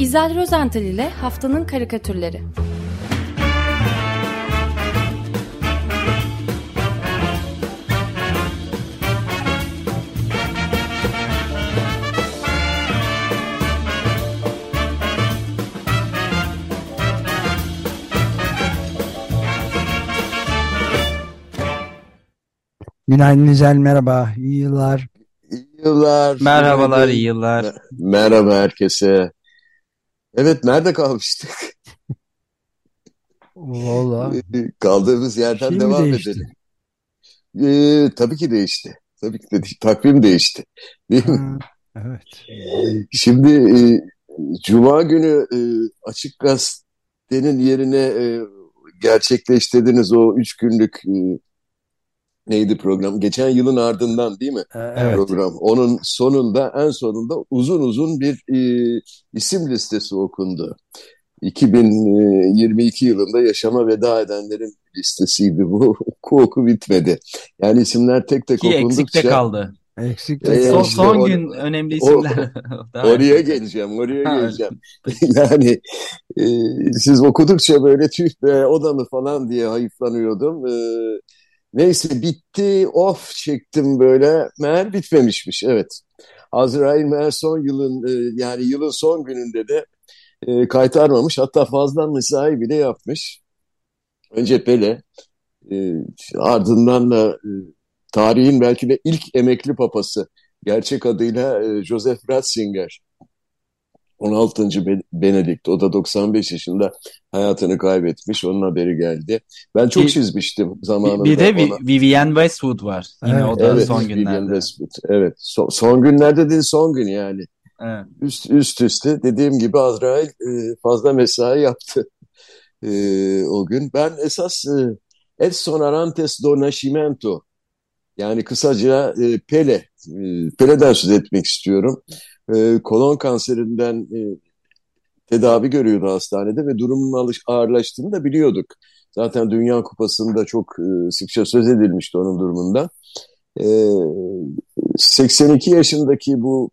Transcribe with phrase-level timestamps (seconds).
[0.00, 2.42] İzel Rozental ile Haftanın Karikatürleri
[23.08, 24.28] Günaydın İzel merhaba.
[24.36, 25.06] İyi yıllar.
[25.50, 26.36] İyi yıllar.
[26.40, 27.66] Merhabalar, iyi yıllar.
[27.92, 29.32] Merhaba herkese.
[30.34, 31.50] Evet, nerede kalmıştık?
[33.56, 34.32] Valla.
[34.78, 36.46] Kaldığımız yerden şey devam edelim.
[37.62, 38.98] Ee, tabii ki değişti.
[39.20, 40.64] Tabii ki de takvim değişti.
[41.10, 41.38] Değil mi?
[41.38, 41.58] Ha,
[41.96, 42.22] evet.
[43.12, 44.00] Şimdi e,
[44.66, 45.58] Cuma günü e,
[46.02, 48.40] Açık Gazete'nin yerine e,
[49.02, 51.38] gerçekleştirdiğiniz o üç günlük e,
[52.46, 53.20] neydi program?
[53.20, 54.62] Geçen yılın ardından değil mi?
[54.74, 55.14] Ee, Evet.
[55.16, 55.56] program.
[55.60, 59.00] Onun sonunda en sonunda uzun uzun bir e,
[59.34, 60.76] isim listesi okundu.
[61.42, 65.96] 2022 yılında yaşama veda edenlerin listesiydi bu.
[66.06, 67.18] Oku oku bitmedi.
[67.62, 69.74] Yani isimler tek tek Ki eksikte okundukça kaldı.
[69.98, 72.52] Eksik Ee, Son, işte son o- gün önemli o- isimler.
[72.94, 74.80] Daha oraya geleceğim, oraya Ha, geleceğim.
[75.36, 75.80] Yani
[76.36, 76.44] e,
[76.92, 80.66] siz okudukça böyle tüh be o da mı falan diye hayıflanıyordum.
[80.66, 80.72] E,
[81.74, 84.48] neyse bitti, of çektim böyle.
[84.58, 86.00] Meğer bitmemişmiş, evet.
[86.52, 89.86] Azrail meğer son yılın e, yani yılın son gününde de
[90.46, 91.38] e, kaytarmamış.
[91.38, 93.40] Hatta fazla mesai bile yapmış.
[94.30, 95.02] Önce Pele,
[95.72, 95.94] e,
[96.38, 97.50] ardından da e,
[98.12, 100.28] tarihin belki de ilk emekli papası.
[100.64, 103.00] Gerçek adıyla Joseph Ratzinger.
[104.20, 104.86] 16.
[104.86, 105.68] Be- Benedikt.
[105.68, 106.92] O da 95 yaşında
[107.32, 108.44] hayatını kaybetmiş.
[108.44, 109.40] Onun haberi geldi.
[109.74, 111.50] Ben çok Bir- çizmiştim zamanında Bir, de ona.
[111.58, 113.06] Vi- Vivienne Westwood var.
[113.26, 114.46] Yine Evet, o da Evet, son günlerde.
[114.46, 114.90] Westwood.
[115.08, 115.34] Evet.
[115.38, 117.42] Son, son günlerde değil son gün yani.
[117.82, 118.06] Evet.
[118.22, 122.08] Üst, üst üste dediğim gibi Azrail e, fazla mesai yaptı
[122.82, 122.90] e,
[123.44, 123.90] o gün.
[123.94, 124.96] Ben esas e,
[125.46, 127.42] Edson Arantes do Nascimento
[128.20, 129.72] yani kısaca e, Pele,
[130.08, 132.02] e, Pele'den söz etmek istiyorum.
[132.54, 134.20] E, kolon kanserinden e,
[135.26, 138.66] tedavi görüyordu hastanede ve durumunun alış- ağırlaştığını da biliyorduk.
[139.12, 142.88] Zaten Dünya Kupası'nda çok e, sıkça söz edilmişti onun durumundan.
[143.60, 143.66] E,
[144.98, 146.70] 82 yaşındaki bu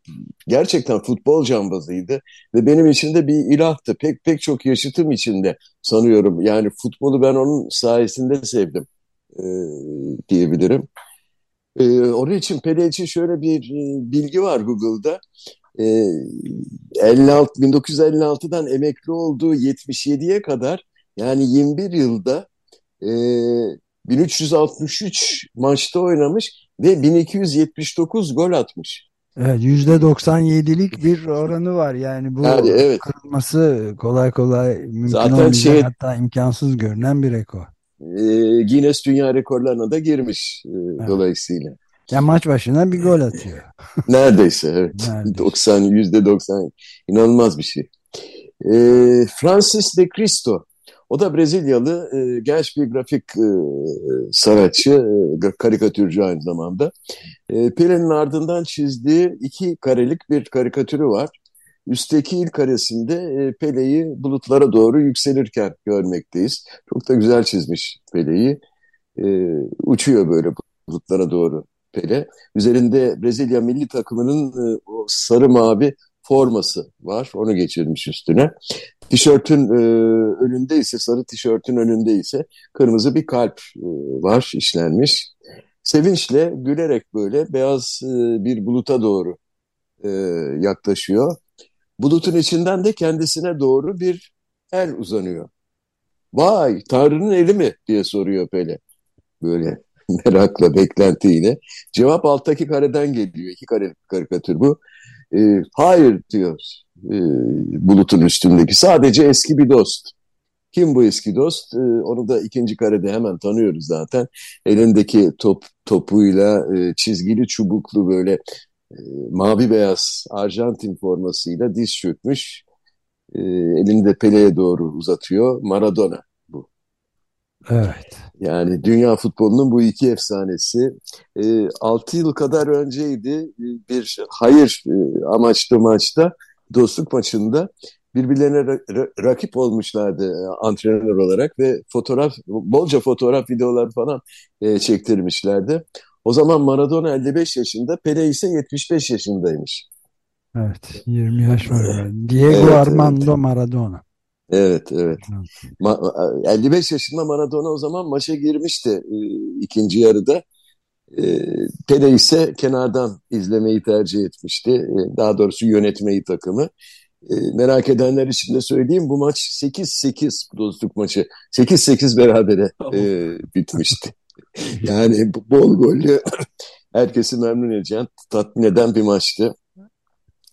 [0.48, 2.22] gerçekten futbol cambazıydı
[2.56, 3.96] ve benim için de bir ilahtı.
[3.96, 6.42] Pek pek çok yaşıtım içinde sanıyorum.
[6.42, 8.88] Yani futbolu ben onun sayesinde sevdim
[9.40, 9.44] e,
[10.30, 10.88] diyebilirim.
[11.80, 15.20] E, onun için Pele için şöyle bir e, bilgi var Google'da.
[15.80, 15.86] E,
[17.02, 20.84] 56 1956'dan emekli olduğu 77'ye kadar
[21.18, 22.48] yani 21 yılda
[23.02, 23.10] e,
[24.10, 29.08] 1363 maçta oynamış ve 1279 gol atmış.
[29.40, 31.94] Evet, %97'lik bir oranı var.
[31.94, 33.00] Yani bu Yani evet.
[33.00, 37.77] kırılması kolay kolay mümkün Zaten olmayan şey- hatta imkansız görünen bir rekor.
[38.02, 38.22] E,
[38.64, 41.08] Guinness Dünya Rekorlarına da girmiş e, Evet.
[41.08, 41.72] dolayısıyla.
[42.12, 43.58] Yani maç başına bir gol atıyor.
[44.08, 44.94] Neredeyse evet.
[45.08, 45.38] Neredeyse.
[45.38, 46.72] 90 yüzde 90
[47.08, 47.90] inanılmaz bir şey.
[48.66, 48.72] E,
[49.40, 50.66] Francis de Cristo
[51.10, 53.48] o da Brezilyalı e, genç bir grafik e,
[54.32, 54.92] sanatçı,
[55.44, 56.92] e, karikatürcü aynı zamanda.
[57.50, 61.30] E, Pele'nin ardından çizdiği iki karelik bir karikatürü var.
[61.88, 66.66] Üstteki ilk karesinde e, Pele'yi bulutlara doğru yükselirken görmekteyiz.
[66.90, 68.60] Çok da güzel çizmiş Pele'yi.
[69.18, 69.26] E,
[69.84, 70.50] uçuyor böyle
[70.90, 72.28] bulutlara doğru Pele.
[72.56, 77.32] Üzerinde Brezilya milli takımının e, o sarı mavi forması var.
[77.36, 78.52] Onu geçirmiş üstüne.
[79.10, 79.82] Tişörtün e,
[80.46, 83.82] önünde ise sarı tişörtün önünde ise kırmızı bir kalp e,
[84.24, 85.28] var işlenmiş.
[85.84, 89.38] Sevinçle gülerek böyle beyaz e, bir buluta doğru
[90.04, 90.10] e,
[90.62, 91.36] yaklaşıyor.
[92.00, 94.32] Bulutun içinden de kendisine doğru bir
[94.74, 95.50] el uzanıyor.
[96.34, 98.80] Vay Tanrı'nın eli mi diye soruyor Pele.
[99.44, 99.78] Böyle
[100.26, 101.60] merakla beklentiyle.
[101.94, 103.52] Cevap alttaki kareden geliyor.
[103.54, 104.80] İki kare karikatür bu.
[105.36, 106.60] E, hayır diyor
[107.06, 107.18] e,
[107.88, 108.76] bulutun üstündeki.
[108.76, 110.12] Sadece eski bir dost.
[110.72, 111.74] Kim bu eski dost?
[111.74, 114.28] E, onu da ikinci karede hemen tanıyoruz zaten.
[114.66, 118.38] Elindeki top topuyla e, çizgili çubuklu böyle
[118.92, 118.98] e,
[119.32, 122.64] mavi beyaz Arjantin formasıyla diz çökmüş.
[123.36, 125.60] E, elini de Pele'ye doğru uzatıyor.
[125.62, 126.22] Maradona.
[127.70, 128.18] Evet.
[128.40, 130.92] Yani dünya futbolunun bu iki efsanesi.
[131.44, 133.52] E, 6 yıl kadar önceydi
[133.90, 136.32] bir hayır e, amaçlı maçta,
[136.74, 137.70] dostluk maçında
[138.16, 144.22] birbirlerine ra- ra- rakip olmuşlardı e, antrenör olarak ve fotoğraf, bolca fotoğraf, videolar falan
[144.62, 145.86] e, çektirmişlerdi.
[146.28, 149.86] O zaman Maradona 55 yaşında, Pele ise 75 yaşındaymış.
[150.56, 152.12] Evet 20 yaş var.
[152.30, 153.38] Diego Evet, Armando evet.
[153.38, 154.02] Maradona.
[154.50, 155.20] Evet, evet.
[155.82, 159.18] Ma- 55 yaşında Maradona o zaman maça girmişti e,
[159.62, 160.44] ikinci yarıda.
[161.18, 161.24] E,
[161.88, 164.72] Pele ise kenardan izlemeyi tercih etmişti.
[164.72, 166.70] E, daha doğrusu yönetmeyi takımı.
[167.30, 171.28] E, merak edenler için de söyleyeyim bu maç 8-8 dostluk maçı.
[171.52, 173.02] 8-8 berabere e,
[173.56, 174.14] bitmişti.
[174.84, 176.22] Yani bol gollü
[176.94, 179.56] herkesi memnun edeceğin, tatmin eden bir maçtı.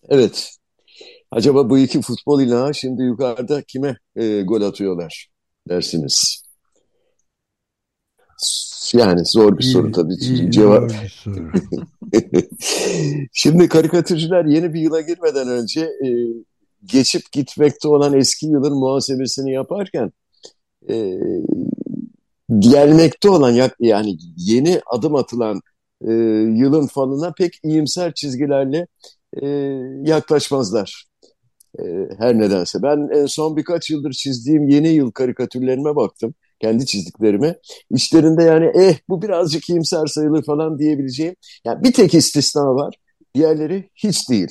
[0.08, 0.50] Evet.
[1.30, 5.28] Acaba bu iki futbol ilahı şimdi yukarıda kime e, gol atıyorlar
[5.68, 6.44] dersiniz?
[8.94, 10.14] Yani zor bir soru İyi- tabii.
[10.14, 10.90] iyi, Cevap.
[10.90, 11.52] bir soru.
[13.32, 16.08] Şimdi karikatürcüler yeni bir yıla girmeden önce e,
[16.84, 20.12] geçip gitmekte olan eski yılın muhasebesini yaparken
[20.88, 20.94] e,
[22.58, 25.60] gelmekte olan yani yeni adım atılan
[26.08, 26.12] e,
[26.56, 28.86] yılın falına pek iyimser çizgilerle
[29.42, 29.46] e,
[30.04, 31.06] yaklaşmazlar.
[31.78, 31.82] E,
[32.18, 32.82] her nedense.
[32.82, 36.34] Ben en son birkaç yıldır çizdiğim yeni yıl karikatürlerime baktım.
[36.60, 37.58] Kendi çizdiklerime.
[37.90, 41.36] İçlerinde yani eh bu birazcık iyimser sayılır falan diyebileceğim.
[41.64, 42.94] Yani bir tek istisna var.
[43.34, 44.48] Diğerleri hiç değil.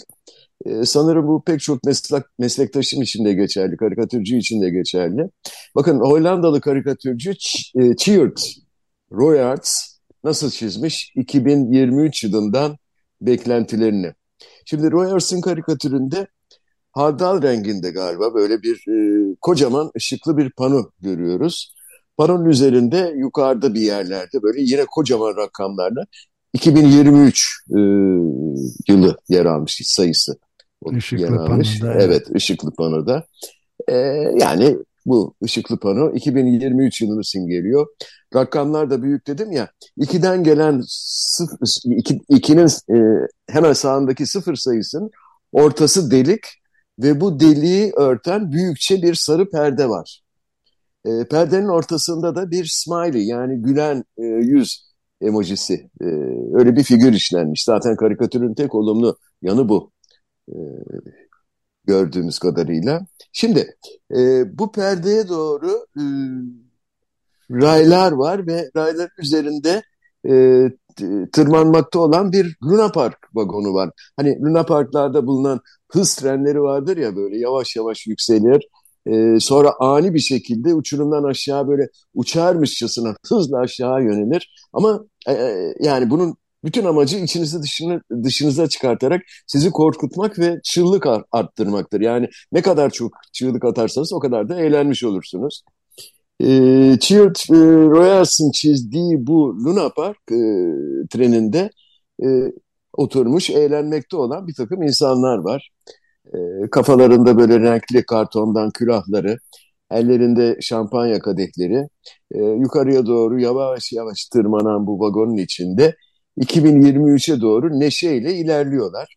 [0.66, 5.30] Ee, sanırım bu pek çok meslek, meslektaşım için de geçerli, karikatürcü için de geçerli.
[5.76, 8.38] Bakın Hollandalı karikatürcü Ch- e, Tjeerd
[9.12, 9.94] Royaerts
[10.24, 12.78] nasıl çizmiş 2023 yılından
[13.22, 14.14] beklentilerini.
[14.66, 16.28] Şimdi Royaerts'in karikatüründe
[16.92, 21.74] hardal renginde galiba böyle bir e, kocaman ışıklı bir pano görüyoruz.
[22.18, 26.06] Panonun üzerinde yukarıda bir yerlerde böyle yine kocaman rakamlarla
[26.54, 27.80] 2023 e,
[28.88, 30.38] yılı yer almış sayısı.
[30.92, 31.80] Işıklı yer almış.
[31.80, 32.06] panoda, Evet.
[32.06, 32.36] evet.
[32.36, 33.26] ışıklı panoda.
[33.88, 33.96] E,
[34.40, 37.88] yani bu ışıklı pano 2023 yılını simgeliyor.
[38.36, 39.70] Rakamlar da büyük dedim ya.
[39.98, 41.58] 2'den gelen sıfır,
[41.98, 45.12] iki, ikinin e, hemen sağındaki sıfır sayısının
[45.52, 46.46] ortası delik
[47.00, 50.22] ve bu deliği örten büyükçe bir sarı perde var.
[51.06, 55.90] E, perdenin ortasında da bir smiley yani gülen e, yüz emojisi.
[56.02, 56.06] E,
[56.54, 57.64] öyle bir figür işlenmiş.
[57.64, 59.93] Zaten karikatürün tek olumlu yanı bu.
[60.50, 60.58] E,
[61.86, 63.06] gördüğümüz kadarıyla.
[63.32, 63.76] Şimdi
[64.18, 66.04] e, bu perdeye doğru e,
[67.52, 69.84] raylar var ve rayların üzerinde
[70.30, 70.64] e,
[71.32, 73.90] tırmanmakta olan bir Luna Park vagonu var.
[74.18, 75.60] Hani Luna Parklarda bulunan
[75.92, 78.68] hız trenleri vardır ya böyle yavaş yavaş yükselir.
[79.06, 84.70] E, sonra ani bir şekilde uçurumdan aşağı böyle uçarmışçasına hızla aşağı yönelir.
[84.74, 91.08] Ama e, e, yani bunun bütün amacı içinizi dışını, dışınıza çıkartarak sizi korkutmak ve çığlık
[91.08, 92.02] ar- arttırmaktır.
[92.02, 95.64] Yani ne kadar çok çığlık atarsanız o kadar da eğlenmiş olursunuz.
[96.40, 96.46] E,
[97.00, 97.56] Chilled e,
[97.90, 100.40] Royals'ın çizdiği bu Luna Park e,
[101.10, 101.70] treninde
[102.24, 102.28] e,
[102.94, 105.70] oturmuş eğlenmekte olan bir takım insanlar var.
[106.28, 106.38] E,
[106.72, 109.38] kafalarında böyle renkli kartondan külahları,
[109.92, 111.88] ellerinde şampanya kadehleri,
[112.32, 115.96] e, yukarıya doğru yavaş yavaş tırmanan bu vagonun içinde
[116.38, 119.16] 2023'e doğru neşeyle ilerliyorlar.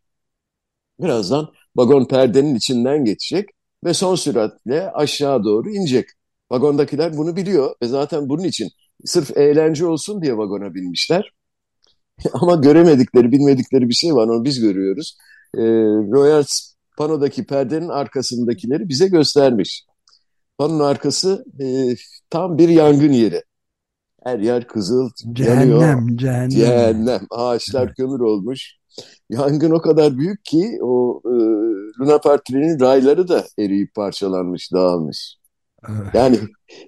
[1.01, 3.49] Birazdan vagon perdenin içinden geçecek
[3.85, 6.09] ve son süratle aşağı doğru inecek.
[6.51, 8.69] Vagondakiler bunu biliyor ve zaten bunun için
[9.05, 11.33] sırf eğlence olsun diye vagona binmişler.
[12.33, 15.17] Ama göremedikleri, bilmedikleri bir şey var, onu biz görüyoruz.
[15.55, 15.63] E,
[16.13, 19.85] Royals panodaki perdenin arkasındakileri bize göstermiş.
[20.59, 21.67] Panonun arkası e,
[22.31, 23.43] tam bir yangın yeri.
[24.27, 25.81] Her yer kızıl, yanıyor.
[25.81, 26.49] Cehennem, cehennem.
[26.51, 27.21] Cehennem.
[27.31, 28.77] Ağaçlar kömür olmuş.
[29.31, 31.35] Yangın o kadar büyük ki o e,
[32.01, 32.43] Luna Park
[32.81, 35.37] rayları da eriyip parçalanmış, dağılmış.
[35.89, 36.15] Evet.
[36.15, 36.39] Yani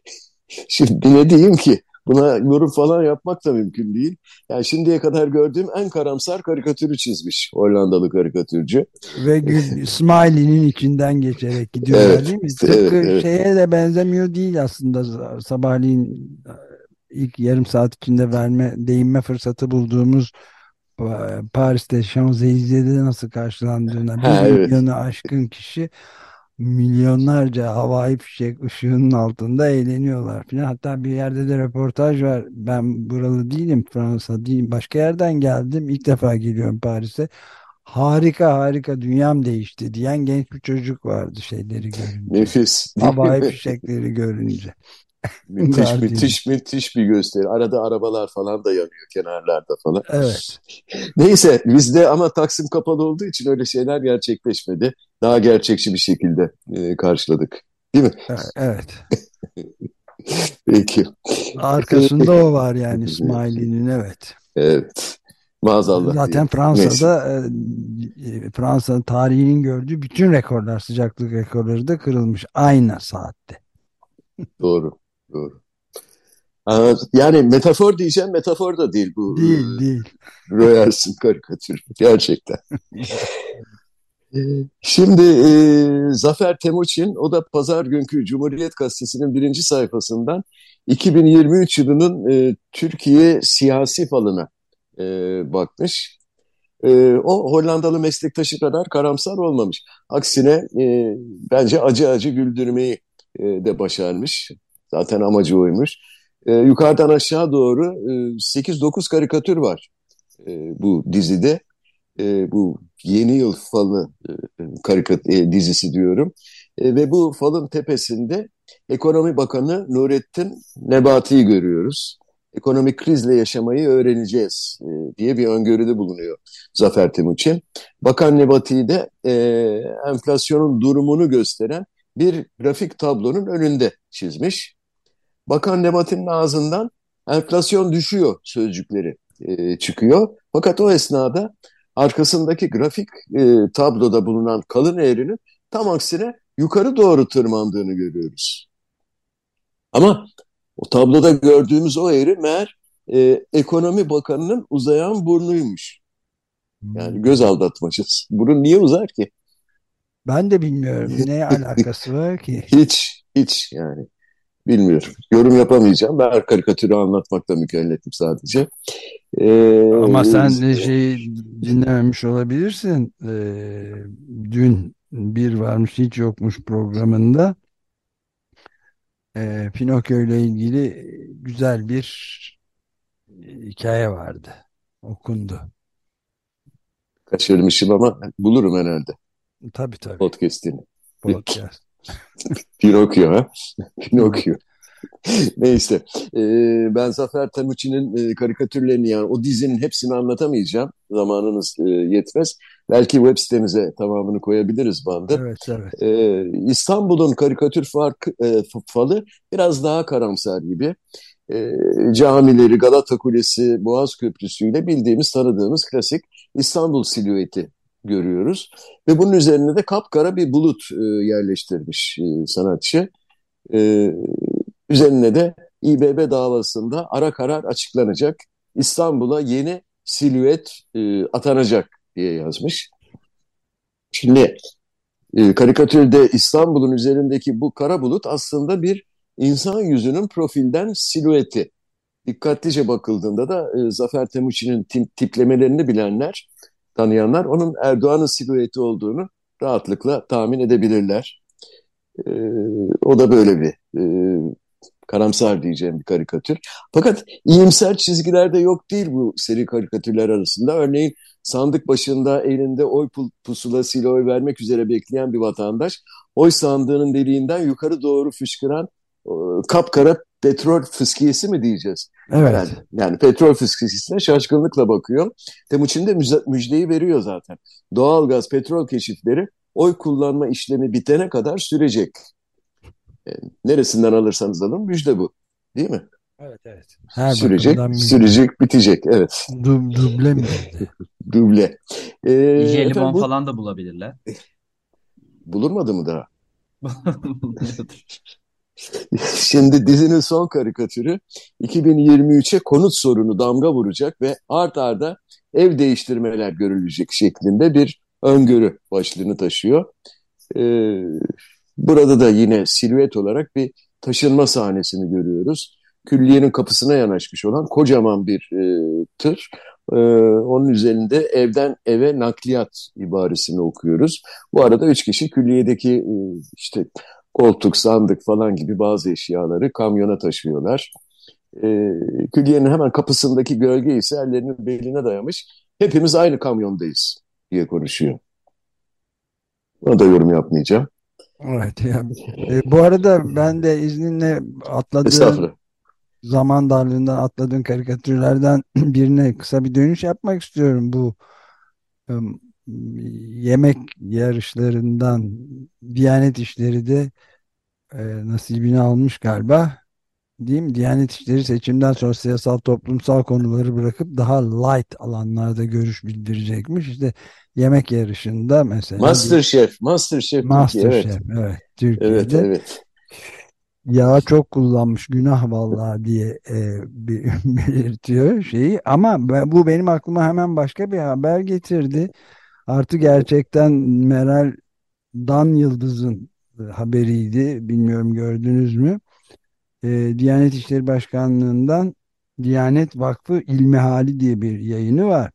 [0.69, 1.83] şimdi ne diyeyim ki?
[2.07, 4.17] Buna yorum falan yapmak da mümkün değil.
[4.51, 8.87] Yani şimdiye kadar gördüğüm en karamsar karikatürü çizmiş Hollandalı karikatürcü.
[9.27, 9.43] Ve
[9.87, 12.49] Smiley'nin içinden geçerek gidiyorlar Evet, değil mi?
[12.49, 13.23] Tıpkı evet, evet.
[13.23, 15.05] şeye de benzemiyor değil aslında.
[15.41, 16.39] Sabahleyin
[17.11, 20.33] ilk yarım saat içinde verme, değinme fırsatı bulduğumuz
[21.01, 21.05] e,
[21.53, 24.71] Paris'te Champs-Élysées nasıl karşılandığına bir Ha, evet.
[24.71, 25.91] milyonu aşkın kişi
[26.59, 30.65] milyonlarca havai fişek ışığının altında eğleniyorlar falan.
[30.65, 32.45] Hatta bir yerde de röportaj var.
[32.51, 34.71] Ben buralı değilim, Fransa değilim.
[34.71, 35.89] Başka yerden geldim.
[35.91, 37.29] İlk defa geliyorum Paris'e.
[37.85, 42.31] Harika harika dünyam değişti diyen genç bir çocuk vardı şeyleri görünce.
[42.31, 42.95] Nefis.
[42.99, 44.75] Havai fişekleri görünce.
[45.49, 47.49] Müthiş, müthiş, müthiş bir gösteri.
[47.49, 50.03] Arada arabalar falan da yanıyor kenarlarda falan.
[50.09, 50.59] Evet.
[51.17, 54.95] Neyse bizde ama Taksim kapalı olduğu için öyle şeyler gerçekleşmedi.
[55.23, 57.61] Daha gerçekçi bir şekilde e, karşıladık.
[57.95, 58.13] Değil mi?
[58.57, 58.95] Evet.
[60.67, 61.05] Peki.
[61.57, 64.35] Arkasında o var yani Smiley'nin evet.
[64.57, 65.19] Evet.
[65.63, 66.15] Maazallah.
[66.15, 66.47] Zaten.
[66.47, 67.37] Fransa'da e,
[68.31, 73.59] e, Fransa tarihinin gördüğü bütün rekorlar sıcaklık rekorları da kırılmış aynı saatte.
[74.61, 74.93] Doğru.
[75.33, 75.61] Doğru.
[77.13, 79.37] Yani metafor diyeceğim, metafor da değil bu.
[79.37, 80.03] Değil değil.
[80.51, 81.79] Royars'ın karikatürü.
[81.99, 82.59] Gerçekten.
[84.35, 84.39] Ee,
[84.81, 85.53] Şimdi e,
[86.13, 90.43] Zafer Temuçin, o da pazar günkü Cumhuriyet Gazetesi'nin birinci sayfasından
[90.87, 94.49] 2023 yılının e, Türkiye siyasi falına
[94.99, 95.03] e,
[95.53, 96.19] bakmış.
[96.85, 99.85] E, o Hollandalı meslektaşı kadar karamsar olmamış.
[100.09, 101.15] Aksine e,
[101.51, 103.01] bence acı acı güldürmeyi
[103.39, 104.51] e, de başarmış.
[104.91, 105.97] Zaten amacı oymuş.
[106.47, 109.89] E, yukarıdan aşağı doğru e, 8-9 karikatür var
[110.47, 111.61] e, bu dizide.
[112.21, 114.33] E, bu Yeni Yıl Falı e,
[114.85, 116.33] karikat e, dizisi diyorum.
[116.79, 118.49] E, ve bu falın tepesinde
[118.89, 122.19] Ekonomi Bakanı Nurettin Nebati'yi görüyoruz.
[122.55, 126.39] Ekonomik krizle yaşamayı öğreneceğiz e, diye bir öngörüde bulunuyor
[126.75, 127.63] Zafer Timuçin.
[128.03, 129.33] Bakan Nebati'yi de e,
[130.11, 131.85] enflasyonun durumunu gösteren
[132.17, 134.78] bir grafik tablonun önünde çizmiş.
[135.49, 136.91] Bakan Nebati'nin ağzından
[137.29, 140.29] enflasyon düşüyor sözcükleri e, çıkıyor.
[140.53, 141.55] Fakat o esnada
[141.97, 145.39] arkasındaki grafik e, tabloda bulunan kalın eğrinin
[145.71, 148.69] tam aksine yukarı doğru tırmandığını görüyoruz.
[149.93, 150.27] Ama
[150.77, 152.77] o tabloda gördüğümüz o eğri meğer
[153.13, 155.99] e, ekonomi bakanının uzayan burnuymuş.
[156.95, 158.27] Yani göz aldatmacası.
[158.31, 159.31] Burun niye uzar ki?
[160.27, 162.65] Ben de bilmiyorum ne alakası var ki.
[162.67, 164.07] Hiç, hiç yani.
[164.69, 165.09] Bilmiyorum.
[165.33, 166.19] Yorum yapamayacağım.
[166.19, 168.69] Ben karikatürü anlatmakla mükellefim sadece.
[169.39, 171.19] Ee, Ama sen de şey
[171.63, 173.15] dinlememiş olabilirsin.
[173.29, 173.93] Ee,
[174.51, 177.55] dün bir varmış hiç yokmuş programında
[179.37, 181.07] e, Pinokyo ile ilgili
[181.43, 182.09] güzel bir
[183.63, 184.51] hikaye vardı.
[185.03, 185.61] Okundu.
[187.25, 189.13] kaçırmışım ama bulurum herhalde
[189.73, 190.19] Tabii tabii.
[190.19, 190.81] podcast'ini.
[191.23, 191.88] Podcast.
[192.79, 193.49] Pinokyo ha?
[194.01, 194.55] Pinokyo.
[195.57, 196.03] Neyse.
[196.37, 200.91] Ee, ben Zafer Temuçin'in e, karikatürlerini yani o dizinin hepsini anlatamayacağım.
[201.11, 202.55] Zamanınız e, yetmez.
[202.91, 205.37] Belki web sitemize tamamını koyabiliriz bandı.
[205.41, 206.03] Evet evet.
[206.03, 210.95] Ee, İstanbul'un karikatür farkı, e, falı biraz daha karamsar gibi.
[211.53, 211.73] Ee,
[212.13, 216.25] camileri, Galata Kulesi, Boğaz Köprüsü ile bildiğimiz, tanıdığımız klasik
[216.55, 217.71] İstanbul silüeti
[218.09, 218.71] görüyoruz.
[219.09, 223.09] Ve bunun üzerine de kapkara bir bulut e, yerleştirmiş e, sanatçı.
[223.75, 224.11] E,
[224.89, 228.37] üzerine de İBB davasında ara karar açıklanacak.
[228.75, 230.73] İstanbul'a yeni silüet
[231.33, 232.91] atanacak diye yazmış.
[234.13, 234.57] Şimdi
[235.57, 239.05] karikatürde İstanbul'un üzerindeki bu kara bulut aslında bir
[239.39, 241.71] insan yüzünün profilden silüeti.
[242.27, 246.49] Dikkatlice bakıldığında da e, Zafer Temuçin'in tip, tiplemelerini bilenler,
[246.99, 249.29] tanıyanlar onun Erdoğan'ın silüeti olduğunu
[249.63, 251.43] rahatlıkla tahmin edebilirler.
[252.27, 252.31] E,
[253.05, 254.03] o da böyle bir e,
[255.07, 256.59] karamsar diyeceğim bir karikatür.
[256.95, 260.77] Fakat iyimser çizgiler de yok değil bu seri karikatürler arasında.
[260.77, 263.09] Örneğin sandık başında elinde oy
[263.45, 266.03] pusulasıyla oy vermek üzere bekleyen bir vatandaş
[266.35, 268.89] oy sandığının deliğinden yukarı doğru fışkıran
[269.69, 272.11] kapkara petrol fıskiyesi mi diyeceğiz?
[272.33, 272.53] Evet.
[272.53, 275.31] Yani, yani petrol fıskiyesine şaşkınlıkla bakıyor.
[275.71, 276.15] Temuçin de
[276.47, 277.57] müjdeyi veriyor zaten.
[277.95, 282.11] Doğalgaz, petrol keşifleri oy kullanma işlemi bitene kadar sürecek.
[283.27, 285.33] Yani neresinden alırsanız alın müjde bu.
[285.77, 286.03] Değil mi?
[286.41, 286.97] Evet evet.
[287.09, 289.05] Her sürecek, sürecek, bitecek.
[289.07, 289.47] Evet.
[289.65, 290.47] Du duble mi?
[291.33, 291.79] duble.
[292.27, 293.21] Ee, Jelibon bu...
[293.21, 294.17] falan da bulabilirler.
[295.47, 296.27] Bulunmadı mı daha?
[299.35, 301.19] Şimdi dizinin son karikatürü
[301.63, 305.17] 2023'e konut sorunu damga vuracak ve art arda
[305.55, 309.85] ev değiştirmeler görülecek şeklinde bir öngörü başlığını taşıyor.
[310.57, 311.03] Ee,
[311.79, 313.71] burada da yine silüet olarak bir
[314.01, 315.79] taşınma sahnesini görüyoruz.
[316.07, 318.63] Külliyenin kapısına yanaşmış olan kocaman bir e,
[319.19, 319.51] tır.
[319.93, 324.23] Ee, onun üzerinde evden eve nakliyat ibaresini okuyoruz.
[324.53, 326.15] Bu arada üç kişi külliyedeki e,
[326.57, 326.85] işte
[327.39, 330.93] koltuk, sandık falan gibi bazı eşyaları kamyona taşıyorlar.
[331.63, 331.91] E,
[332.33, 335.47] külliyenin hemen kapısındaki gölge ise ellerinin beline dayamış.
[335.79, 337.19] Hepimiz aynı kamyondayız
[337.51, 338.19] diye konuşuyor.
[339.83, 340.89] Ona da yorum yapmayacağım.
[341.41, 341.85] Evet.
[341.85, 342.13] Yani,
[342.51, 345.55] e, bu arada ben de izninle atladığım
[346.23, 350.93] zaman darlığından atladığım karikatürlerden birine kısa bir dönüş yapmak istiyorum.
[350.93, 351.15] Bu
[353.35, 355.33] yemek yarışlarından
[355.95, 357.11] Diyanet İşleri de
[357.95, 359.73] e, nasibini almış galiba.
[360.47, 366.89] diyeyim Diyanet İşleri seçimden sonra siyasal toplumsal konuları bırakıp daha light alanlarda görüş bildirecekmiş.
[366.89, 367.13] İşte
[367.57, 369.01] yemek yarışında mesela.
[369.01, 371.23] Masterchef, Masterchef Masterchef, evet.
[371.39, 371.59] evet.
[371.77, 372.15] Türkiye'de.
[372.15, 372.83] Evet, evet.
[373.85, 376.55] Yağ çok kullanmış günah vallahi diye e,
[377.45, 379.17] belirtiyor şeyi ama
[379.53, 382.11] bu benim aklıma hemen başka bir haber getirdi.
[382.67, 384.53] Artı gerçekten Meral
[385.15, 386.31] Dan Yıldız'ın
[386.65, 387.69] haberiydi.
[387.69, 389.01] Bilmiyorum gördünüz mü?
[389.85, 391.95] e, Diyanet İşleri Başkanlığı'ndan
[392.43, 395.31] Diyanet Vakfı İlmihali diye bir yayını var.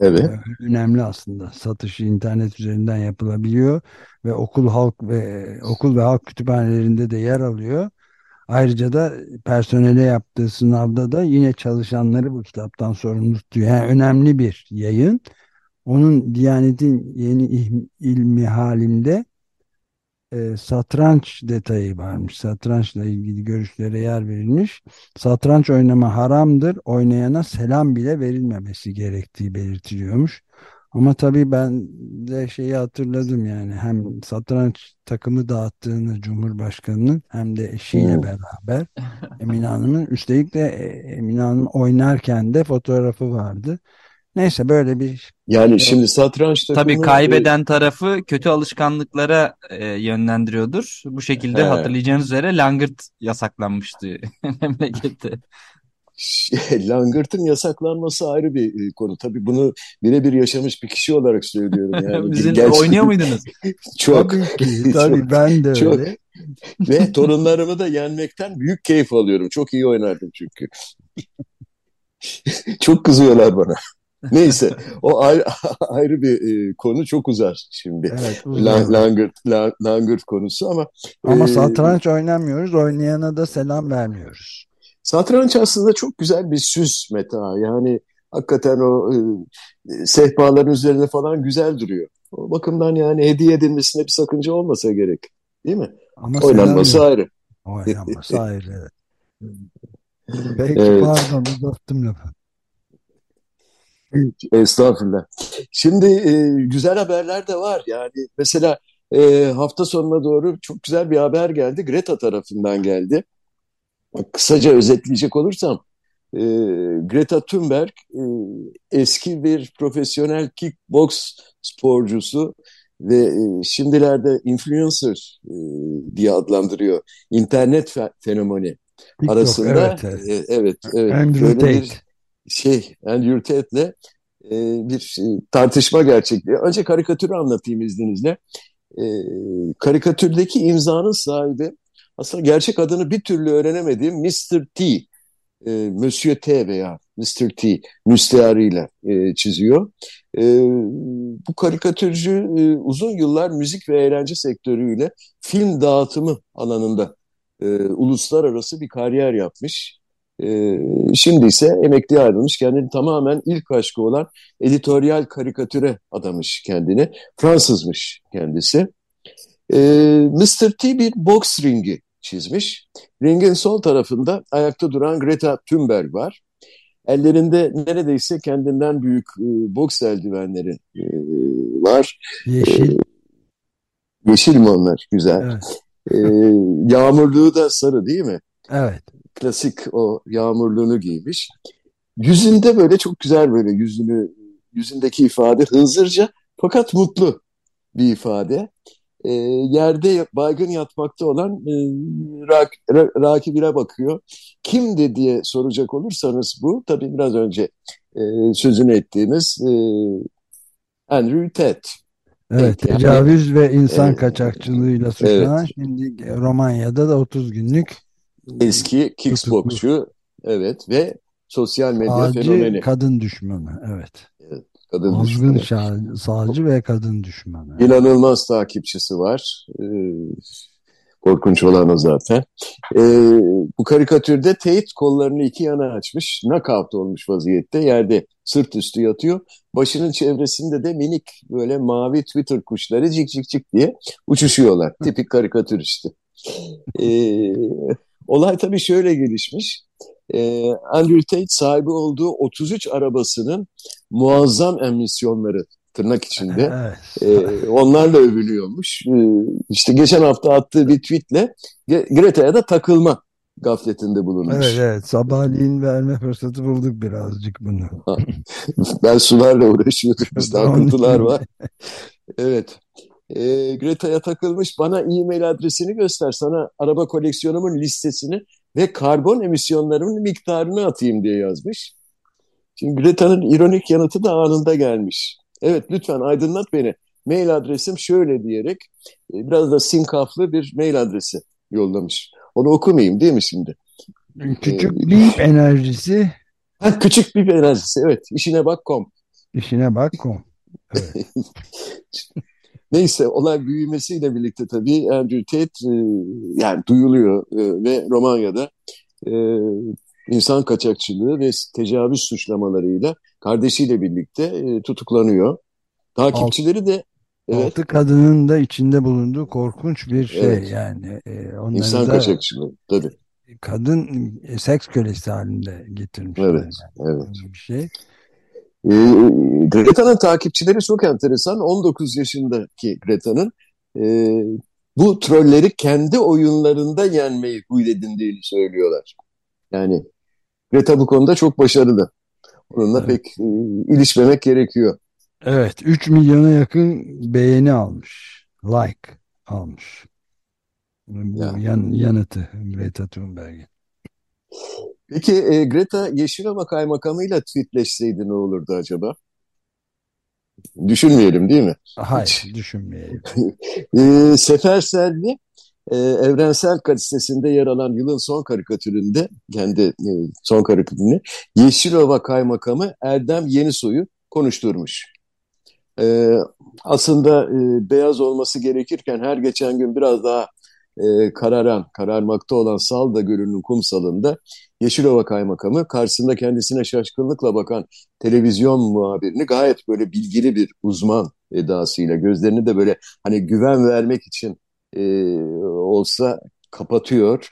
[0.00, 0.20] Evet.
[0.20, 1.50] Ee, önemli aslında.
[1.50, 3.80] Satışı internet üzerinden yapılabiliyor
[4.24, 7.90] ve okul halk ve okul ve halk kütüphanelerinde de yer alıyor.
[8.48, 9.12] Ayrıca da
[9.44, 13.68] personele yaptığı sınavda da yine çalışanları bu kitaptan sorumlu tutuyor.
[13.68, 15.20] Yani önemli bir yayın.
[15.84, 17.44] Onun Diyanet'in yeni
[18.00, 19.24] ilmi halinde
[20.34, 22.38] e, satranç detayı varmış.
[22.38, 24.82] Satrançla ilgili görüşlere yer verilmiş.
[25.16, 26.78] Satranç oynama haramdır.
[26.84, 30.42] Oynayana selam bile verilmemesi gerektiği belirtiliyormuş.
[30.92, 31.88] Ama tabii ben
[32.28, 38.86] de şeyi hatırladım yani hem satranç takımı dağıttığını Cumhurbaşkanı'nın hem de eşiyle beraber
[39.40, 43.78] Emine Hanım'ın üstelik de e, Emine Hanım oynarken de fotoğrafı vardı.
[44.36, 51.02] Neyse böyle bir yani şimdi satranç takımı tabii kaybeden tarafı kötü alışkanlıklara e, yönlendiriyordur.
[51.06, 51.66] Bu şekilde He.
[51.66, 54.16] hatırlayacağınız üzere langırt yasaklanmıştı
[54.60, 55.30] memlekette.
[56.72, 59.16] Langırt'ın yasaklanması ayrı bir e, konu.
[59.16, 62.10] Tabii bunu birebir yaşamış bir kişi olarak söylüyorum.
[62.10, 62.80] Yani Bizim Gerçekten...
[62.80, 63.42] oynuyor muydunuz?
[63.98, 64.30] çok.
[64.30, 64.92] Tabii ki.
[64.92, 65.98] Tabii ben de çok.
[65.98, 66.16] öyle.
[66.80, 69.48] Ve torunlarımı da yenmekten büyük keyif alıyorum.
[69.48, 70.66] Çok iyi oynardım çünkü.
[72.80, 73.74] çok kızıyorlar bana.
[74.32, 74.70] Neyse
[75.02, 75.44] o ayrı,
[75.88, 78.16] ayrı bir e, konu çok uzar şimdi.
[78.20, 78.86] Evet, uzar.
[78.86, 79.32] Langırt,
[79.84, 80.86] Langırt konusu ama.
[81.24, 84.66] Ama e, satranç oynamıyoruz oynayana da selam vermiyoruz.
[85.02, 88.00] Satranç aslında çok güzel bir süs meta yani
[88.30, 92.08] hakikaten o e, sehpaların üzerine falan güzel duruyor.
[92.32, 95.20] O bakımdan yani hediye edilmesine bir sakınca olmasa gerek
[95.66, 95.90] değil mi?
[96.16, 97.28] Ama Oynanması ayrı.
[97.64, 98.90] Oynanması ayrı evet.
[100.56, 101.04] Peki evet.
[101.04, 102.28] pardon uzattım lafı.
[104.52, 105.24] Estağfurullah.
[105.70, 107.82] Şimdi e, güzel haberler de var.
[107.86, 108.78] Yani mesela
[109.12, 111.84] e, hafta sonuna doğru çok güzel bir haber geldi.
[111.84, 113.24] Greta tarafından geldi.
[114.32, 115.84] Kısaca özetleyecek olursam
[116.34, 116.40] e,
[117.06, 118.22] Greta Thunberg e,
[118.92, 122.54] eski bir profesyonel kickbox sporcusu
[123.00, 125.54] ve e, şimdilerde influencer e,
[126.16, 127.02] diye adlandırıyor.
[127.30, 131.82] İnternet fe fenomeni TikTok, arasında evet evet, e, evet, evet Andrew Tate.
[131.82, 132.03] Bir,
[132.48, 133.92] şey Andrew Tate'le
[134.44, 134.52] e,
[134.88, 136.56] bir e, tartışma gerçekliği.
[136.56, 138.38] Önce karikatürü anlatayım izninizle.
[138.98, 139.04] E,
[139.78, 141.72] karikatürdeki imzanın sahibi
[142.18, 144.66] aslında gerçek adını bir türlü öğrenemediğim Mr.
[144.74, 144.84] T,
[145.66, 147.48] e, Monsieur T veya Mr.
[147.56, 149.92] T müstearıyla e, çiziyor.
[150.38, 150.42] E,
[151.48, 157.16] bu karikatürcü e, uzun yıllar müzik ve eğlence sektörüyle film dağıtımı alanında
[157.60, 159.98] e, uluslararası bir kariyer yapmış.
[160.42, 160.78] Ee,
[161.14, 162.56] şimdi ise emekliye ayrılmış.
[162.58, 164.26] Kendini tamamen ilk aşkı olan
[164.60, 167.10] editoryal karikatüre adamış kendini.
[167.36, 168.86] Fransızmış kendisi.
[169.72, 170.70] Ee, Mr.
[170.78, 172.86] T bir boks ringi çizmiş.
[173.22, 176.40] Ringin sol tarafında ayakta duran Greta Thunberg var.
[177.06, 181.02] Ellerinde neredeyse kendinden büyük e, boks eldivenleri e,
[181.82, 182.18] var.
[182.46, 182.92] Yeşil.
[182.92, 182.96] E,
[184.26, 185.06] yeşil mi onlar?
[185.10, 185.42] Güzel.
[185.42, 185.80] Evet.
[186.10, 186.16] E,
[186.94, 188.40] yağmurluğu da sarı değil mi?
[188.70, 189.02] Evet
[189.34, 191.48] klasik o yağmurluğunu giymiş.
[192.16, 194.30] Yüzünde böyle çok güzel böyle yüzünü
[194.72, 196.28] yüzündeki ifade hızırca
[196.60, 197.40] fakat mutlu
[197.94, 198.68] bir ifade.
[199.24, 199.32] E,
[199.70, 201.74] yerde baygın yatmakta olan e,
[202.48, 204.20] rak, ra, rakibine bakıyor.
[204.62, 207.68] Kimdi diye soracak olursanız bu tabii biraz önce
[208.16, 208.20] e,
[208.54, 209.72] sözünü ettiğimiz e,
[211.08, 211.88] Andrew Tate.
[212.50, 215.70] Evet, tecavüz ve insan e, kaçakçılığıyla suçlanan evet.
[215.74, 218.03] şimdi Romanya'da da 30 günlük
[218.60, 220.06] Eski kickboksçu
[220.44, 221.14] evet ve
[221.48, 222.80] sosyal medya sağcı fenomeni.
[222.80, 224.26] kadın düşmanı evet.
[224.40, 226.16] evet kadın Azgın düşmanı.
[226.18, 227.84] sağcı ve kadın düşmanı.
[227.84, 229.66] İnanılmaz takipçisi var.
[229.80, 229.84] Ee,
[231.20, 232.44] korkunç olan o zaten.
[232.96, 233.40] Ee,
[233.78, 236.42] bu karikatürde Tate kollarını iki yana açmış.
[236.44, 237.78] Knockout olmuş vaziyette.
[237.78, 239.40] Yerde sırt üstü yatıyor.
[239.76, 243.94] Başının çevresinde de minik böyle mavi Twitter kuşları cik cik cik diye
[244.26, 244.92] uçuşuyorlar.
[245.04, 246.08] Tipik karikatür işte.
[247.00, 247.52] Ee,
[248.28, 249.84] Olay tabii şöyle gelişmiş.
[250.34, 253.66] Ee, Andrew Tate sahibi olduğu 33 arabasının
[254.10, 257.36] muazzam emisyonları tırnak içinde e,
[257.68, 259.02] onlarla övülüyormuş.
[259.06, 259.14] E,
[259.70, 261.54] işte geçen hafta attığı bir tweetle
[261.88, 263.22] Greta'ya da takılma
[263.56, 264.54] gafletinde bulunmuş.
[264.56, 267.84] Evet evet sabahleyin verme fırsatı bulduk birazcık bunu.
[269.02, 270.26] ben sularla uğraşıyordum.
[270.36, 271.42] Bizde akıntılar var.
[272.38, 272.78] Evet.
[273.34, 278.40] E, Greta'ya takılmış bana e-mail adresini göster sana araba koleksiyonumun listesini
[278.76, 281.94] ve karbon emisyonlarımın miktarını atayım diye yazmış.
[282.76, 285.38] Şimdi Greta'nın ironik yanıtı da anında gelmiş.
[285.62, 286.94] Evet lütfen aydınlat beni.
[287.26, 288.78] Mail adresim şöyle diyerek
[289.34, 291.38] e, biraz da sinkaflı bir mail adresi
[291.70, 292.30] yollamış.
[292.54, 293.76] Onu okumayayım değil mi şimdi?
[294.62, 296.32] Küçük ee, bir enerjisi.
[296.78, 298.26] Ha, küçük bir enerjisi evet.
[298.30, 299.12] İşine bak kom.
[299.54, 300.44] İşine bak kom.
[300.94, 301.26] Evet.
[302.92, 305.94] Neyse olay büyümesiyle birlikte tabii Andrew Tate e,
[306.54, 308.70] yani duyuluyor e, ve Romanya'da
[309.26, 309.32] e,
[310.28, 315.58] insan kaçakçılığı ve tecavüz suçlamalarıyla kardeşiyle birlikte e, tutuklanıyor.
[316.14, 317.04] Takipçileri de
[317.48, 317.64] evet.
[317.64, 320.70] Altı kadının da içinde bulunduğu korkunç bir şey evet.
[320.70, 321.20] yani.
[321.26, 323.10] E, İnsan kaçakçılığı tabii.
[323.60, 326.38] Kadın e, seks kölesi halinde getirmiş.
[326.38, 327.08] Evet, yani.
[327.10, 327.28] evet.
[327.52, 327.88] Bir şey.
[328.84, 328.94] E,
[329.68, 331.60] Greta'nın takipçileri çok enteresan.
[331.60, 333.52] 19 yaşındaki Greta'nın
[333.96, 334.04] e,
[334.96, 339.14] bu trolleri kendi oyunlarında yenmeyi huy edindiğini söylüyorlar.
[339.72, 340.04] Yani
[340.72, 342.10] Greta bu konuda çok başarılı.
[342.70, 343.08] Onunla evet.
[343.08, 343.44] pek e,
[343.94, 344.98] ilişmemek gerekiyor.
[345.44, 348.44] Evet, 3 milyona yakın beğeni almış.
[348.64, 349.10] Like
[349.46, 350.04] almış.
[351.08, 351.54] Bu ya.
[351.58, 353.66] yan, yanıtı Greta Thunberg'in.
[355.08, 359.12] Peki e, Greta Yeşilova kaymakamıyla tweetleşseydi ne olurdu acaba?
[360.88, 361.76] Düşünmeyelim değil mi?
[361.96, 362.54] Hayır, Hiç.
[362.54, 363.22] düşünmeyelim.
[363.98, 365.38] e, Sefer Selvi
[365.90, 370.10] e, Evrensel Gazetesi'nde yer alan yılın son karikatüründe, kendi e,
[370.42, 371.20] son karikatürünü
[371.56, 375.12] Yeşilova Kaymakamı Erdem Yenisoy'u konuşturmuş.
[376.00, 376.36] E,
[376.84, 380.46] aslında e, beyaz olması gerekirken her geçen gün biraz daha
[380.98, 384.38] e, kararan, kararmakta olan Salda Gölü'nün kumsalında
[384.80, 387.84] Yeşilova Kaymakamı karşısında kendisine şaşkınlıkla bakan
[388.18, 394.58] televizyon muhabirini gayet böyle bilgili bir uzman edasıyla gözlerini de böyle hani güven vermek için
[394.96, 395.02] e,
[395.64, 397.48] olsa kapatıyor.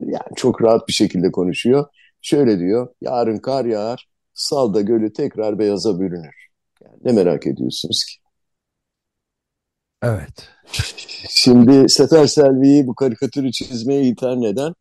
[0.00, 1.86] Yani çok rahat bir şekilde konuşuyor.
[2.22, 6.48] Şöyle diyor, yarın kar yağar, Salda Gölü tekrar beyaza bürünür.
[6.84, 8.27] Yani ne merak ediyorsunuz ki?
[10.02, 10.48] Evet.
[11.30, 14.74] Şimdi Sefer Selvi'yi bu karikatürü çizmeye itham eden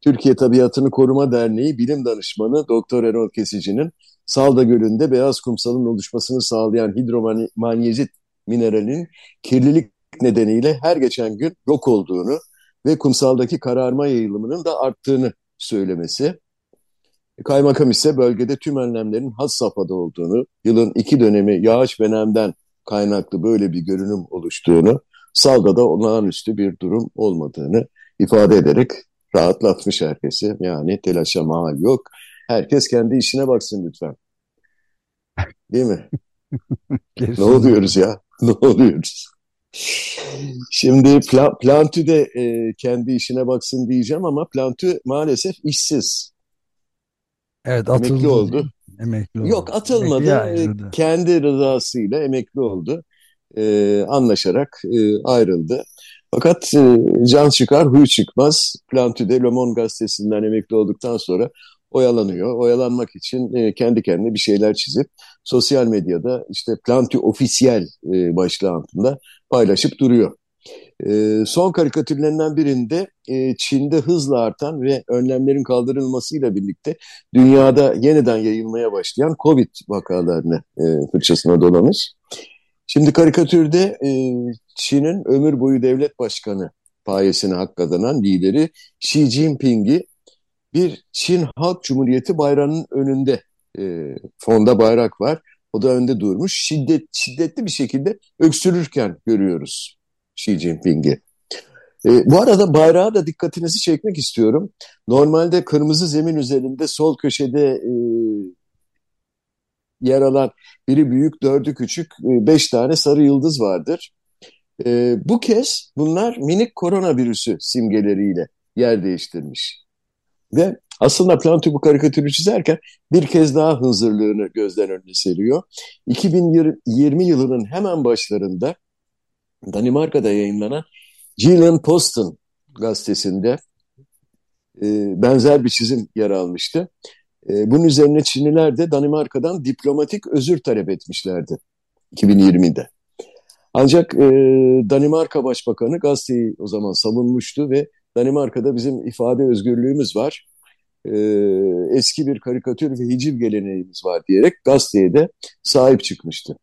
[0.00, 3.90] Türkiye Tabiatını Koruma Derneği bilim danışmanı Doktor Erol Kesici'nin
[4.26, 8.10] Salda Gölü'nde beyaz kumsalın oluşmasını sağlayan hidromanyezit
[8.46, 9.08] mineralin
[9.42, 12.38] kirlilik nedeniyle her geçen gün yok olduğunu
[12.86, 16.40] ve kumsaldaki kararma yayılımının da arttığını söylemesi.
[17.44, 23.42] Kaymakam ise bölgede tüm önlemlerin has safhada olduğunu, yılın iki dönemi yağış ve nemden kaynaklı
[23.42, 25.00] böyle bir görünüm oluştuğunu,
[25.34, 28.90] salgada olağanüstü bir durum olmadığını ifade ederek
[29.36, 30.56] rahatlatmış herkesi.
[30.60, 32.00] Yani telaşa mahal yok.
[32.48, 34.16] Herkes kendi işine baksın lütfen.
[35.72, 36.08] Değil mi?
[37.38, 38.20] ne oluyoruz ya?
[38.42, 39.26] Ne oluyoruz?
[40.70, 46.32] Şimdi Pla Plantü de e, kendi işine baksın diyeceğim ama Plantü maalesef işsiz.
[47.64, 48.08] Evet atıldı.
[48.08, 48.70] Emekli oldu.
[49.00, 49.48] Emekli oldu.
[49.48, 50.30] Yok atılmadı.
[50.30, 53.04] Emekli kendi rızasıyla emekli oldu.
[53.56, 55.84] E, anlaşarak e, ayrıldı.
[56.34, 58.76] Fakat e, can çıkar, huy çıkmaz.
[58.90, 61.50] Plantü de Le Monde gazetesinden emekli olduktan sonra
[61.90, 62.54] oyalanıyor.
[62.54, 65.06] Oyalanmak için e, kendi kendine bir şeyler çizip
[65.44, 69.18] sosyal medyada işte Plantü Ofisiyel e, başlığı altında
[69.50, 70.36] paylaşıp duruyor.
[71.06, 76.96] E, son karikatürlerinden birinde e, Çin'de hızla artan ve önlemlerin kaldırılmasıyla birlikte
[77.34, 82.12] dünyada yeniden yayılmaya başlayan Covid vakalarını e, fırçasına dolamış.
[82.86, 84.08] Şimdi karikatürde e,
[84.76, 86.70] Çin'in ömür boyu devlet başkanı
[87.04, 90.04] payesine hak kazanan lideri Xi Jinping'i
[90.74, 93.42] bir Çin Halk Cumhuriyeti bayrağının önünde
[93.78, 95.40] e, fonda bayrak var.
[95.72, 96.52] O da önde durmuş.
[96.56, 99.96] Şiddet, şiddetli bir şekilde öksürürken görüyoruz
[100.36, 101.20] Xi Jinping'i.
[102.06, 104.70] E, bu arada bayrağa da dikkatinizi çekmek istiyorum.
[105.08, 107.92] Normalde kırmızı zemin üzerinde sol köşede e,
[110.00, 110.50] yer alan
[110.88, 114.12] biri büyük, dördü küçük, e, beş tane sarı yıldız vardır.
[114.86, 119.84] E, bu kez bunlar minik koronavirüsü simgeleriyle yer değiştirmiş.
[120.52, 122.78] Ve aslında Plantu bu karikatürü çizerken
[123.12, 125.62] bir kez daha hınzırlığını gözden önüne seriyor.
[126.06, 128.74] 2020 yılının hemen başlarında
[129.72, 130.84] Danimarka'da yayınlanan
[131.38, 132.36] Jylland Posten
[132.80, 133.56] gazetesinde
[134.82, 134.86] e,
[135.22, 136.88] benzer bir çizim yer almıştı.
[137.50, 141.58] E, bunun üzerine Çinliler de Danimarka'dan diplomatik özür talep etmişlerdi
[142.16, 142.88] 2020'de.
[143.74, 144.18] Ancak e,
[144.90, 150.46] Danimarka Başbakanı gazeteyi o zaman savunmuştu ve Danimarka'da bizim ifade özgürlüğümüz var.
[151.04, 151.16] E,
[151.96, 155.28] eski bir karikatür ve hiciv geleneğimiz var diyerek gazeteye de
[155.62, 156.56] sahip çıkmıştı.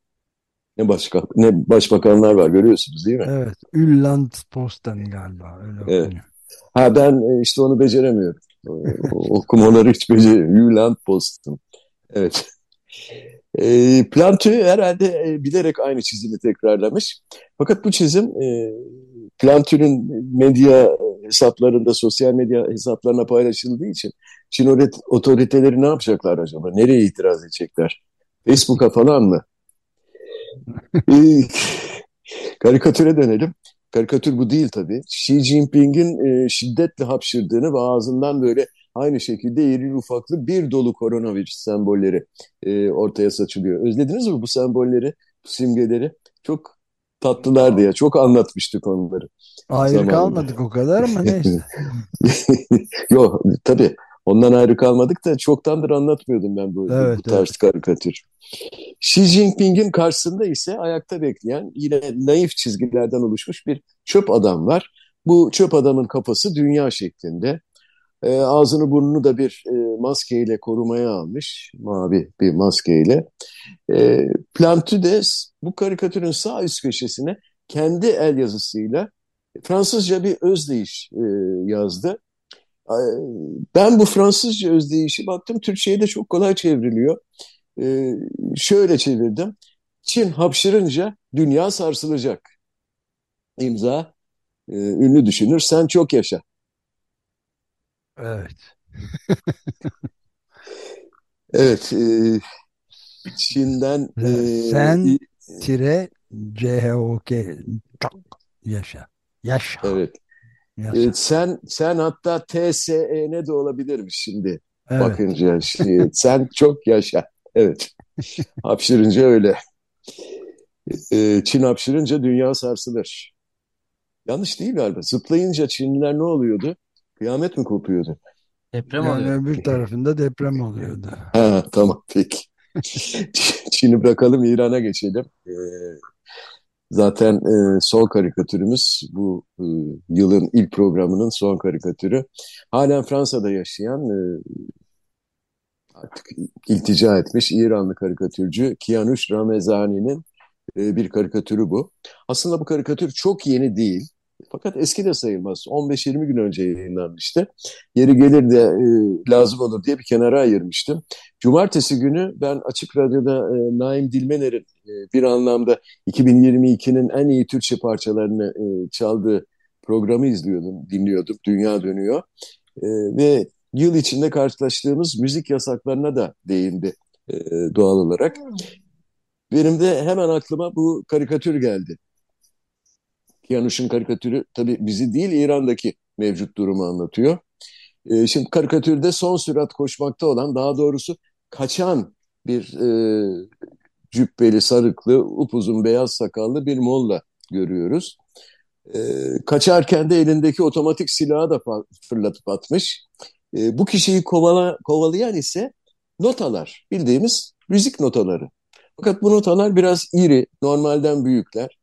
[0.82, 3.26] Ne başka ne başbakanlar var görüyorsunuz değil mi?
[3.30, 3.58] Evet.
[3.74, 6.06] Ülland Posten galiba öyle Evet.
[6.06, 6.26] okunuyor.
[6.74, 8.40] Ha ben e, işte onu beceremiyorum.
[9.12, 10.72] Okumaları hiç beceremiyorum.
[10.72, 11.58] Ülland Posten.
[12.14, 12.46] Evet.
[13.58, 17.22] E, Plantü herhalde e, bilerek aynı çizimi tekrarlamış.
[17.58, 18.72] Fakat bu çizim e,
[19.40, 20.90] Plantü'nün medya
[21.24, 24.12] hesaplarında, sosyal medya hesaplarına paylaşıldığı için
[24.50, 26.70] Çin otoriteleri ne yapacaklar acaba?
[26.74, 28.02] Nereye itiraz edecekler?
[28.48, 29.44] Facebook'a falan mı?
[32.60, 33.54] Karikatüre dönelim.
[33.92, 35.02] Karikatür bu değil tabii.
[35.08, 41.56] Xi Jinping'in e, şiddetle hapşırdığını ve ağzından böyle aynı şekilde iri ufaklı bir dolu koronavirüs
[41.56, 42.26] sembolleri
[42.64, 43.88] e, ortaya saçılıyor.
[43.88, 45.14] Özlediniz mi bu sembolleri,
[45.46, 46.12] bu simgeleri?
[46.44, 46.78] Çok
[47.20, 47.94] tatlılardı ya.
[47.94, 49.28] Çok anlatmıştık onları.
[49.70, 50.12] Ayrı Zamanında.
[50.12, 51.62] kalmadık o kadar ama neyse.
[53.10, 58.22] Yok tabii ondan ayrı kalmadık da çoktandır anlatmıyordum ben bu, Evet, bu tarz karikatür.
[59.02, 64.92] Xi Jinping'in karşısında ise ayakta bekleyen yine naif çizgilerden oluşmuş bir çöp adam var.
[65.26, 67.62] Bu çöp adamın kafası dünya şeklinde.
[68.24, 71.72] E, ağzını burnunu da bir e, maskeyle korumaya almış.
[71.80, 73.28] Mavi bir maskeyle.
[73.94, 75.22] E, Plantu de
[75.64, 79.10] bu karikatürün sağ üst köşesine kendi el yazısıyla
[79.64, 81.24] Fransızca bir özdeyiş e,
[81.66, 82.20] yazdı.
[83.76, 87.18] Ben bu Fransızca özdeyişi baktım Türkçe'ye de çok kolay çevriliyor.
[87.82, 88.14] E,
[88.56, 89.56] şöyle çevirdim.
[90.02, 92.50] Çin hapşırınca dünya sarsılacak.
[93.60, 94.14] İmza
[94.70, 96.42] e, ünlü düşünür sen çok yaşa.
[98.18, 98.76] Evet.
[101.54, 102.40] Evet e,
[103.38, 105.20] Çin'den e, Sen
[105.62, 106.10] tire
[106.56, 107.30] CHOK
[108.00, 108.14] çok
[108.66, 109.08] yaşa.
[109.44, 109.82] Yaşa.
[109.84, 110.16] evet
[110.78, 111.00] Yaşa.
[111.00, 115.02] E, sen sen hatta TSEN de olabilirmiş şimdi Evet.
[115.02, 117.26] bakınca şey, sen çok yaşa.
[117.56, 117.90] Evet.
[118.64, 119.56] Hapşırınca öyle.
[121.12, 123.34] E, Çin hapşırınca dünya sarsılır.
[124.28, 125.02] Yanlış değil galiba.
[125.02, 126.76] Zıplayınca Çinliler ne oluyordu?
[127.20, 128.18] Kıyamet mi kopuyordu?
[128.74, 129.42] Deprem Yani oluyor.
[129.42, 131.08] öbür tarafında deprem oluyordu.
[131.34, 132.38] Ha, tamam peki.
[133.72, 135.26] Çin'i bırakalım İran'a geçelim.
[135.48, 135.52] Ee,
[136.92, 139.66] zaten e, son karikatürümüz bu e,
[140.10, 142.26] yılın ilk programının son karikatürü.
[142.72, 144.42] Halen Fransa'da yaşayan e,
[145.96, 146.26] artık
[146.68, 150.24] iltica etmiş İranlı karikatürcü Kianush Ramezani'nin
[150.78, 151.92] e, bir karikatürü bu.
[152.28, 154.10] Aslında bu karikatür çok yeni değil.
[154.52, 155.66] Fakat eski de sayılmaz.
[155.68, 157.48] 15-20 gün önce yayınlanmıştı.
[157.96, 158.86] Yeri gelir de e,
[159.32, 161.04] lazım olur diye bir kenara ayırmıştım.
[161.40, 167.76] Cumartesi günü ben Açık Radyo'da e, Naim Dilmener'in e, bir anlamda 2022'nin en iyi Türkçe
[167.78, 169.46] parçalarını e, çaldığı
[169.84, 171.38] programı izliyordum, dinliyordum.
[171.46, 172.22] Dünya Dönüyor.
[172.78, 176.94] E, ve yıl içinde karşılaştığımız müzik yasaklarına da değindi
[177.30, 177.36] e,
[177.76, 178.38] doğal olarak.
[179.52, 181.98] Benim de hemen aklıma bu karikatür geldi.
[183.44, 187.38] Kianuş'un karikatürü tabii bizi değil İran'daki mevcut durumu anlatıyor.
[188.12, 191.18] E, şimdi karikatürde son sürat koşmakta olan daha doğrusu
[191.50, 192.16] kaçan
[192.48, 193.48] bir e,
[194.12, 198.18] cübbeli, sarıklı, upuzun beyaz sakallı bir molla görüyoruz.
[198.96, 199.00] E,
[199.46, 201.60] kaçarken de elindeki otomatik silahı da
[202.10, 203.06] fırlatıp atmış.
[203.58, 205.74] E, bu kişiyi kovala, kovalayan ise
[206.20, 208.50] notalar, bildiğimiz müzik notaları.
[208.98, 211.78] Fakat bu notalar biraz iri, normalden büyükler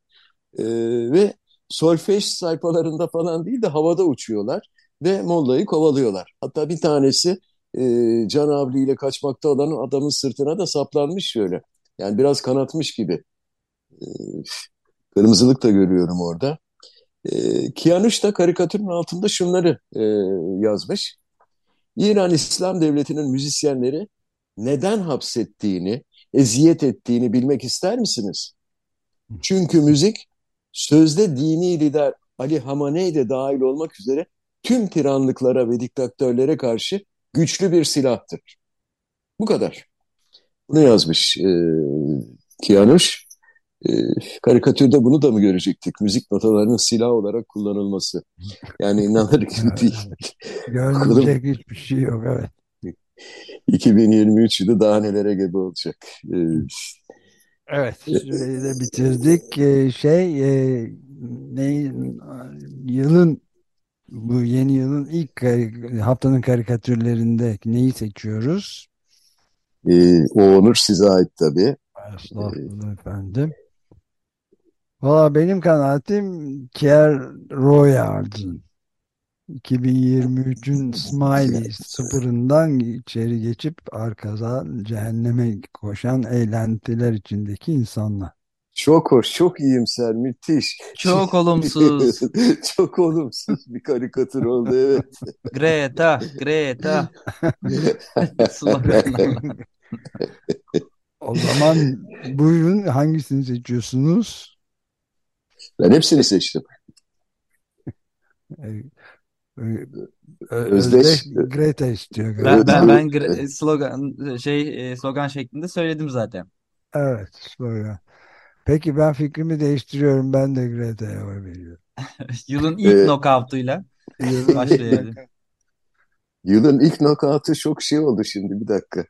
[0.58, 0.64] E,
[1.12, 1.34] ve
[1.68, 4.68] solfej sayfalarında falan değil de havada uçuyorlar
[5.02, 6.32] ve mollayı kovalıyorlar.
[6.40, 7.38] Hatta bir tanesi
[7.74, 7.82] e,
[8.28, 11.62] Can Avli ile kaçmakta olan adamın sırtına da saplanmış şöyle.
[11.98, 13.22] Yani biraz kanatmış gibi.
[13.92, 14.06] E,
[15.14, 16.58] kırmızılık da görüyorum orada.
[17.24, 20.02] E, Kianuş da karikatürün altında şunları e,
[20.66, 21.16] yazmış.
[21.96, 24.08] İran İslam Devleti'nin müzisyenleri
[24.56, 26.04] neden hapsettiğini,
[26.34, 28.52] eziyet ettiğini bilmek ister misiniz?
[29.42, 30.26] Çünkü müzik
[30.78, 34.26] sözde dini lider Ali Hamaney de dahil olmak üzere
[34.62, 37.00] tüm tiranlıklara ve diktatörlere karşı
[37.32, 38.40] güçlü bir silahtır.
[39.40, 39.86] Bu kadar.
[40.68, 41.50] Bunu yazmış e,
[42.62, 43.28] Kianuş.
[43.88, 43.92] E,
[44.42, 46.00] karikatürde bunu da mı görecektik?
[46.00, 48.22] Müzik notalarının silah olarak kullanılması.
[48.80, 50.10] Yani inanılır gibi değil.
[50.68, 52.50] Görünecek hiçbir şey yok evet.
[53.68, 55.96] 2023 yılı daha nelere gebe olacak.
[56.24, 56.36] E,
[57.68, 57.96] Evet.
[58.00, 59.58] Süreyi de bitirdik.
[59.58, 60.90] Ee, şey e,
[61.52, 61.92] ne
[62.84, 63.40] yılın
[64.08, 65.42] bu yeni yılın ilk
[66.02, 68.88] haftanın karikatürlerinde neyi seçiyoruz?
[69.86, 71.76] e, o onur size ait tabii.
[72.16, 73.52] Estağfurullah efendim.
[75.02, 78.67] Valla benim kanaatim Kier Royard'ın.
[79.48, 88.30] 2023'ün Smiley sıfırından içeri geçip arkadan cehenneme koşan eğlentiler içindeki insanlar.
[88.74, 90.78] Çok hoş, çok iyimser, müthiş.
[90.96, 92.20] Çok olumsuz.
[92.76, 95.20] Çok olumsuz bir karikatür oldu, evet.
[95.52, 97.08] Greta, Greta.
[101.20, 102.06] O zaman
[102.38, 104.58] buyurun hangisini seçiyorsunuz?
[105.80, 106.62] Ben hepsini seçtim.
[110.50, 111.08] Özdeş.
[111.08, 112.66] Özdeş Greta istiyor Ben galiba.
[112.66, 116.50] ben ben slogan şey e, slogan şeklinde söyledim zaten.
[116.94, 117.98] Evet, sonra.
[118.64, 120.32] Peki ben fikrimi değiştiriyorum.
[120.32, 121.82] Ben de Greta'ya oy veriyorum.
[122.48, 123.84] Yılın ilk Ee, knockout'uyla
[124.54, 125.14] başlayalım.
[126.44, 129.04] Yılın ilk knockout'u çok şey oldu şimdi, bir dakika.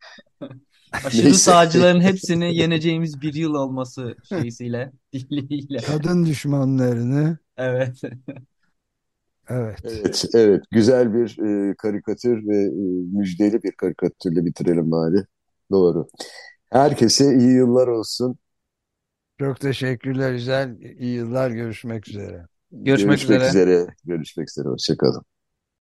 [1.04, 1.38] Aşırı Neyse.
[1.38, 5.78] sağcıların hepsini yeneceğimiz bir yıl olması şeysiyle, diliyle.
[5.78, 8.00] Kadın düşmanlarını Evet.
[9.48, 9.78] Evet.
[9.84, 10.64] Evet, evet.
[10.70, 11.38] Güzel bir
[11.70, 15.24] e, karikatür ve e, müjdeli bir karikatürle bitirelim bari.
[15.70, 16.08] Doğru.
[16.70, 18.38] Herkese iyi yıllar olsun.
[19.38, 20.32] Çok teşekkürler.
[20.32, 20.76] Güzel.
[20.80, 21.50] İyi yıllar.
[21.50, 22.46] Görüşmek üzere.
[22.72, 23.48] Görüşmek üzere.
[23.48, 23.86] üzere.
[24.04, 24.68] Görüşmek üzere.
[24.68, 25.37] Hoşçakalın.